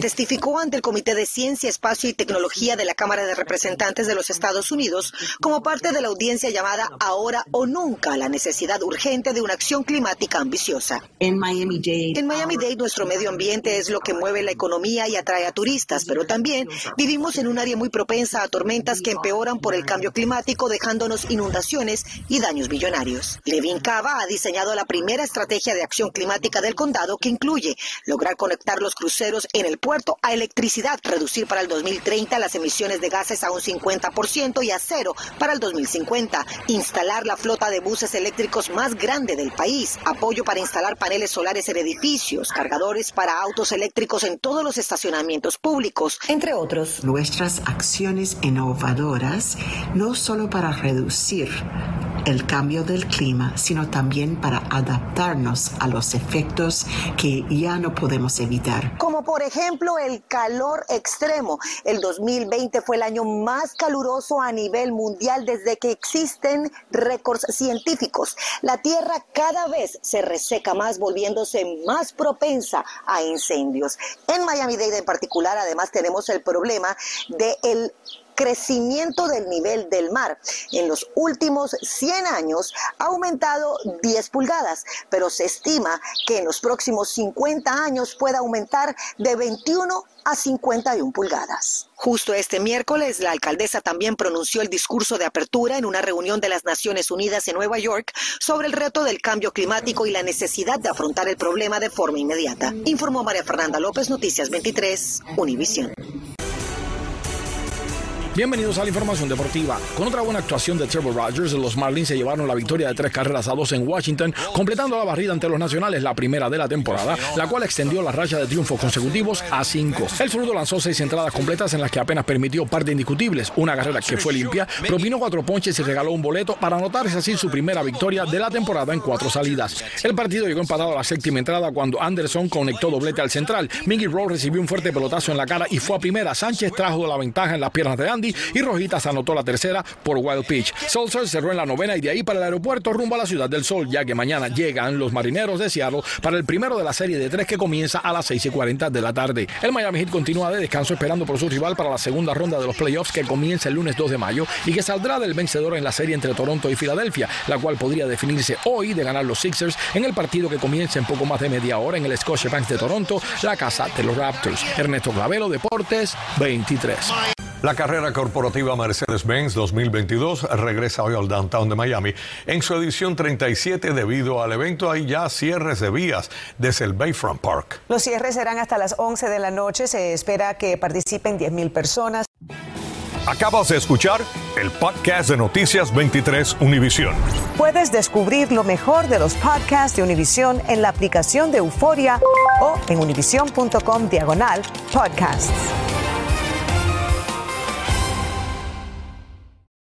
Testificó 0.00 0.58
ante 0.58 0.76
el 0.76 0.82
Comité 0.82 1.14
de 1.14 1.26
Ciencia, 1.26 1.68
Espacio 1.68 2.08
y 2.08 2.14
Tecnología 2.14 2.76
de 2.76 2.86
la 2.86 2.94
Cámara 2.94 3.26
de 3.26 3.34
Representantes 3.34 4.06
de 4.06 4.14
los 4.14 4.30
Estados 4.30 4.72
Unidos 4.72 5.12
como 5.42 5.62
parte 5.62 5.92
de 5.92 6.00
la 6.00 6.08
audiencia 6.08 6.48
llamada 6.48 6.88
Ahora 7.00 7.44
o 7.50 7.66
Nunca, 7.66 8.16
la 8.16 8.30
necesidad 8.30 8.82
urgente 8.82 9.34
de 9.34 9.42
una 9.42 9.52
acción 9.52 9.84
climática 9.84 10.38
ambiciosa. 10.38 11.02
En 12.16 12.26
Miami-Dade, 12.26 12.76
nuestro 12.76 13.04
medio 13.04 13.28
ambiente 13.28 13.76
es 13.76 13.90
lo 13.90 14.00
que 14.00 14.14
mueve 14.14 14.42
la 14.42 14.52
economía 14.52 15.06
y 15.06 15.16
atrae 15.16 15.46
a 15.46 15.52
turistas, 15.52 16.06
pero 16.06 16.24
también 16.24 16.66
vivimos 16.96 17.36
en 17.36 17.46
un 17.46 17.58
área 17.58 17.76
muy 17.76 17.90
propensa 17.90 18.42
a 18.42 18.48
tormentas 18.48 18.69
que 19.02 19.10
empeoran 19.10 19.58
por 19.58 19.74
el 19.74 19.84
cambio 19.84 20.12
climático, 20.12 20.68
dejándonos 20.68 21.28
inundaciones 21.28 22.04
y 22.28 22.38
daños 22.38 22.68
millonarios. 22.68 23.40
Levin 23.44 23.80
Cava 23.80 24.20
ha 24.20 24.26
diseñado 24.26 24.76
la 24.76 24.84
primera 24.84 25.24
estrategia 25.24 25.74
de 25.74 25.82
acción 25.82 26.10
climática 26.10 26.60
del 26.60 26.76
condado 26.76 27.18
que 27.18 27.28
incluye 27.28 27.76
lograr 28.06 28.36
conectar 28.36 28.80
los 28.80 28.94
cruceros 28.94 29.48
en 29.54 29.66
el 29.66 29.78
puerto 29.78 30.18
a 30.22 30.34
electricidad, 30.34 31.00
reducir 31.02 31.48
para 31.48 31.62
el 31.62 31.68
2030 31.68 32.38
las 32.38 32.54
emisiones 32.54 33.00
de 33.00 33.08
gases 33.08 33.42
a 33.42 33.50
un 33.50 33.60
50% 33.60 34.64
y 34.64 34.70
a 34.70 34.78
cero 34.78 35.16
para 35.40 35.52
el 35.52 35.58
2050, 35.58 36.46
instalar 36.68 37.26
la 37.26 37.36
flota 37.36 37.70
de 37.70 37.80
buses 37.80 38.14
eléctricos 38.14 38.70
más 38.70 38.94
grande 38.94 39.34
del 39.34 39.50
país, 39.50 39.98
apoyo 40.04 40.44
para 40.44 40.60
instalar 40.60 40.96
paneles 40.96 41.32
solares 41.32 41.68
en 41.68 41.76
edificios, 41.76 42.52
cargadores 42.52 43.10
para 43.10 43.40
autos 43.40 43.72
eléctricos 43.72 44.22
en 44.22 44.38
todos 44.38 44.62
los 44.62 44.78
estacionamientos 44.78 45.58
públicos, 45.58 46.20
entre 46.28 46.54
otros. 46.54 47.02
Nuestras 47.02 47.62
acciones 47.66 48.36
en 48.42 48.59
innovadoras, 48.60 49.56
no 49.94 50.14
solo 50.14 50.50
para 50.50 50.70
reducir 50.72 51.48
el 52.26 52.46
cambio 52.46 52.84
del 52.84 53.06
clima, 53.06 53.56
sino 53.56 53.88
también 53.88 54.38
para 54.38 54.58
adaptarnos 54.70 55.72
a 55.80 55.88
los 55.88 56.14
efectos 56.14 56.86
que 57.16 57.44
ya 57.48 57.78
no 57.78 57.94
podemos 57.94 58.38
evitar. 58.40 58.98
Como 58.98 59.24
por 59.24 59.42
ejemplo 59.42 59.98
el 59.98 60.22
calor 60.26 60.84
extremo. 60.90 61.58
El 61.84 62.00
2020 62.00 62.82
fue 62.82 62.96
el 62.96 63.02
año 63.02 63.24
más 63.24 63.74
caluroso 63.74 64.40
a 64.40 64.52
nivel 64.52 64.92
mundial 64.92 65.46
desde 65.46 65.78
que 65.78 65.90
existen 65.90 66.70
récords 66.90 67.46
científicos. 67.48 68.36
La 68.60 68.76
Tierra 68.78 69.24
cada 69.32 69.68
vez 69.68 69.98
se 70.02 70.20
reseca 70.20 70.74
más, 70.74 70.98
volviéndose 70.98 71.82
más 71.86 72.12
propensa 72.12 72.84
a 73.06 73.22
incendios. 73.22 73.98
En 74.28 74.44
Miami-Dade 74.44 74.98
en 74.98 75.04
particular, 75.04 75.56
además, 75.56 75.90
tenemos 75.90 76.28
el 76.28 76.42
problema 76.42 76.94
del 77.28 77.92
crecimiento 78.40 79.28
del 79.28 79.50
nivel 79.50 79.90
del 79.90 80.10
mar. 80.10 80.38
En 80.72 80.88
los 80.88 81.06
últimos 81.14 81.76
100 81.82 82.26
años 82.26 82.72
ha 82.98 83.04
aumentado 83.04 83.76
10 84.02 84.30
pulgadas, 84.30 84.86
pero 85.10 85.28
se 85.28 85.44
estima 85.44 86.00
que 86.26 86.38
en 86.38 86.46
los 86.46 86.60
próximos 86.60 87.10
50 87.10 87.70
años 87.70 88.16
pueda 88.18 88.38
aumentar 88.38 88.96
de 89.18 89.36
21 89.36 90.04
a 90.24 90.36
51 90.36 91.12
pulgadas. 91.12 91.88
Justo 91.96 92.32
este 92.32 92.60
miércoles, 92.60 93.20
la 93.20 93.30
alcaldesa 93.30 93.82
también 93.82 94.16
pronunció 94.16 94.62
el 94.62 94.68
discurso 94.68 95.18
de 95.18 95.26
apertura 95.26 95.76
en 95.76 95.84
una 95.84 96.00
reunión 96.00 96.40
de 96.40 96.48
las 96.48 96.64
Naciones 96.64 97.10
Unidas 97.10 97.46
en 97.48 97.56
Nueva 97.56 97.78
York 97.78 98.12
sobre 98.38 98.68
el 98.68 98.72
reto 98.72 99.04
del 99.04 99.20
cambio 99.20 99.52
climático 99.52 100.06
y 100.06 100.10
la 100.12 100.22
necesidad 100.22 100.78
de 100.78 100.88
afrontar 100.88 101.28
el 101.28 101.36
problema 101.36 101.78
de 101.78 101.90
forma 101.90 102.18
inmediata. 102.18 102.72
Informó 102.86 103.22
María 103.22 103.44
Fernanda 103.44 103.80
López, 103.80 104.08
Noticias 104.08 104.48
23, 104.48 105.20
Univisión. 105.36 105.92
Bienvenidos 108.40 108.78
a 108.78 108.84
la 108.84 108.88
información 108.88 109.28
deportiva. 109.28 109.78
Con 109.94 110.08
otra 110.08 110.22
buena 110.22 110.38
actuación 110.38 110.78
de 110.78 110.86
Trevor 110.86 111.14
Rogers, 111.14 111.52
los 111.52 111.76
Marlins 111.76 112.08
se 112.08 112.16
llevaron 112.16 112.48
la 112.48 112.54
victoria 112.54 112.88
de 112.88 112.94
tres 112.94 113.12
carreras 113.12 113.48
a 113.48 113.54
dos 113.54 113.70
en 113.72 113.86
Washington, 113.86 114.34
completando 114.54 114.96
la 114.96 115.04
barrida 115.04 115.34
ante 115.34 115.46
los 115.46 115.58
nacionales, 115.58 116.02
la 116.02 116.14
primera 116.14 116.48
de 116.48 116.56
la 116.56 116.66
temporada, 116.66 117.18
la 117.36 117.46
cual 117.48 117.64
extendió 117.64 118.00
la 118.00 118.12
racha 118.12 118.38
de 118.38 118.46
triunfos 118.46 118.80
consecutivos 118.80 119.44
a 119.50 119.62
cinco. 119.62 120.06
El 120.18 120.30
zurdo 120.30 120.54
lanzó 120.54 120.80
seis 120.80 120.98
entradas 121.02 121.34
completas 121.34 121.74
en 121.74 121.82
las 121.82 121.90
que 121.90 122.00
apenas 122.00 122.24
permitió 122.24 122.64
par 122.64 122.82
de 122.82 122.92
indiscutibles, 122.92 123.52
una 123.56 123.76
carrera 123.76 124.00
que 124.00 124.16
fue 124.16 124.32
limpia, 124.32 124.66
propinó 124.86 125.18
cuatro 125.18 125.42
ponches 125.42 125.78
y 125.78 125.82
regaló 125.82 126.12
un 126.12 126.22
boleto 126.22 126.56
para 126.58 126.78
anotarse 126.78 127.18
así 127.18 127.36
su 127.36 127.50
primera 127.50 127.82
victoria 127.82 128.24
de 128.24 128.38
la 128.38 128.48
temporada 128.48 128.94
en 128.94 129.00
cuatro 129.00 129.28
salidas. 129.28 129.84
El 130.02 130.14
partido 130.14 130.46
llegó 130.46 130.62
empatado 130.62 130.92
a 130.92 130.96
la 130.96 131.04
séptima 131.04 131.40
entrada 131.40 131.70
cuando 131.72 132.00
Anderson 132.00 132.48
conectó 132.48 132.88
doblete 132.88 133.20
al 133.20 133.28
central. 133.28 133.68
Mingy 133.84 134.06
Rowe 134.06 134.30
recibió 134.30 134.62
un 134.62 134.66
fuerte 134.66 134.94
pelotazo 134.94 135.30
en 135.30 135.36
la 135.36 135.44
cara 135.44 135.66
y 135.68 135.78
fue 135.78 135.96
a 135.96 135.98
primera. 135.98 136.34
Sánchez 136.34 136.72
trajo 136.74 137.06
la 137.06 137.18
ventaja 137.18 137.54
en 137.54 137.60
las 137.60 137.70
piernas 137.70 137.98
de 137.98 138.08
Andy 138.08 138.29
y 138.54 138.62
Rojitas 138.62 139.06
anotó 139.06 139.34
la 139.34 139.44
tercera 139.44 139.84
por 140.02 140.18
Wild 140.18 140.46
Pitch. 140.46 140.74
Sulzer 140.88 141.28
cerró 141.28 141.50
en 141.50 141.56
la 141.56 141.66
novena 141.66 141.96
y 141.96 142.00
de 142.00 142.10
ahí 142.10 142.22
para 142.22 142.38
el 142.38 142.44
aeropuerto 142.44 142.92
rumbo 142.92 143.14
a 143.14 143.18
la 143.18 143.26
ciudad 143.26 143.48
del 143.48 143.64
sol, 143.64 143.88
ya 143.90 144.04
que 144.04 144.14
mañana 144.14 144.48
llegan 144.48 144.98
los 144.98 145.12
marineros 145.12 145.58
de 145.58 145.70
Seattle 145.70 146.02
para 146.22 146.36
el 146.36 146.44
primero 146.44 146.76
de 146.76 146.84
la 146.84 146.92
serie 146.92 147.18
de 147.18 147.28
tres 147.28 147.46
que 147.46 147.56
comienza 147.56 147.98
a 147.98 148.12
las 148.12 148.26
6 148.26 148.46
y 148.46 148.50
40 148.50 148.90
de 148.90 149.00
la 149.00 149.12
tarde. 149.12 149.48
El 149.62 149.72
Miami 149.72 150.00
Heat 150.00 150.10
continúa 150.10 150.50
de 150.50 150.58
descanso 150.58 150.94
esperando 150.94 151.26
por 151.26 151.38
su 151.38 151.48
rival 151.48 151.76
para 151.76 151.90
la 151.90 151.98
segunda 151.98 152.34
ronda 152.34 152.58
de 152.58 152.66
los 152.66 152.76
playoffs 152.76 153.12
que 153.12 153.22
comienza 153.22 153.68
el 153.68 153.74
lunes 153.74 153.96
2 153.96 154.10
de 154.10 154.18
mayo 154.18 154.46
y 154.66 154.72
que 154.72 154.82
saldrá 154.82 155.18
del 155.18 155.34
vencedor 155.34 155.76
en 155.76 155.84
la 155.84 155.92
serie 155.92 156.14
entre 156.14 156.34
Toronto 156.34 156.70
y 156.70 156.76
Filadelfia, 156.76 157.28
la 157.46 157.58
cual 157.58 157.76
podría 157.76 158.06
definirse 158.06 158.56
hoy 158.64 158.94
de 158.94 159.04
ganar 159.04 159.24
los 159.24 159.38
Sixers 159.40 159.76
en 159.94 160.04
el 160.04 160.14
partido 160.14 160.48
que 160.48 160.56
comienza 160.56 160.98
en 160.98 161.04
poco 161.04 161.24
más 161.24 161.40
de 161.40 161.48
media 161.48 161.78
hora 161.78 161.98
en 161.98 162.06
el 162.06 162.16
Scotiabank 162.16 162.68
de 162.68 162.78
Toronto, 162.78 163.20
la 163.42 163.56
casa 163.56 163.88
de 163.96 164.02
los 164.02 164.16
Raptors. 164.16 164.64
Ernesto 164.78 165.10
Clavelo, 165.10 165.48
Deportes 165.48 166.14
23. 166.38 166.96
La 167.62 167.74
carrera 168.10 168.30
corporativa 168.30 168.76
Mercedes-Benz 168.76 169.54
2022 169.54 170.42
regresa 170.42 171.02
hoy 171.02 171.14
al 171.14 171.28
downtown 171.28 171.68
de 171.68 171.74
Miami. 171.74 172.14
En 172.46 172.62
su 172.62 172.74
edición 172.74 173.16
37, 173.16 173.92
debido 173.92 174.42
al 174.42 174.52
evento, 174.52 174.90
hay 174.90 175.06
ya 175.06 175.28
cierres 175.28 175.80
de 175.80 175.90
vías 175.90 176.30
desde 176.58 176.84
el 176.84 176.92
Bayfront 176.92 177.40
Park. 177.40 177.80
Los 177.88 178.02
cierres 178.02 178.34
serán 178.34 178.58
hasta 178.58 178.78
las 178.78 178.94
11 178.98 179.28
de 179.28 179.38
la 179.38 179.50
noche. 179.50 179.86
Se 179.86 180.12
espera 180.12 180.54
que 180.54 180.76
participen 180.76 181.38
10.000 181.38 181.72
personas. 181.72 182.26
Acabas 183.26 183.68
de 183.68 183.76
escuchar 183.76 184.20
el 184.60 184.70
podcast 184.70 185.30
de 185.30 185.36
Noticias 185.36 185.94
23 185.94 186.56
Univisión. 186.60 187.14
Puedes 187.56 187.92
descubrir 187.92 188.50
lo 188.50 188.64
mejor 188.64 189.08
de 189.08 189.18
los 189.18 189.34
podcasts 189.34 189.96
de 189.96 190.02
Univisión 190.02 190.60
en 190.68 190.82
la 190.82 190.88
aplicación 190.88 191.52
de 191.52 191.58
Euforia 191.58 192.20
o 192.60 192.78
en 192.88 192.98
univision.com 192.98 194.08
diagonal 194.08 194.62
podcasts. 194.92 195.52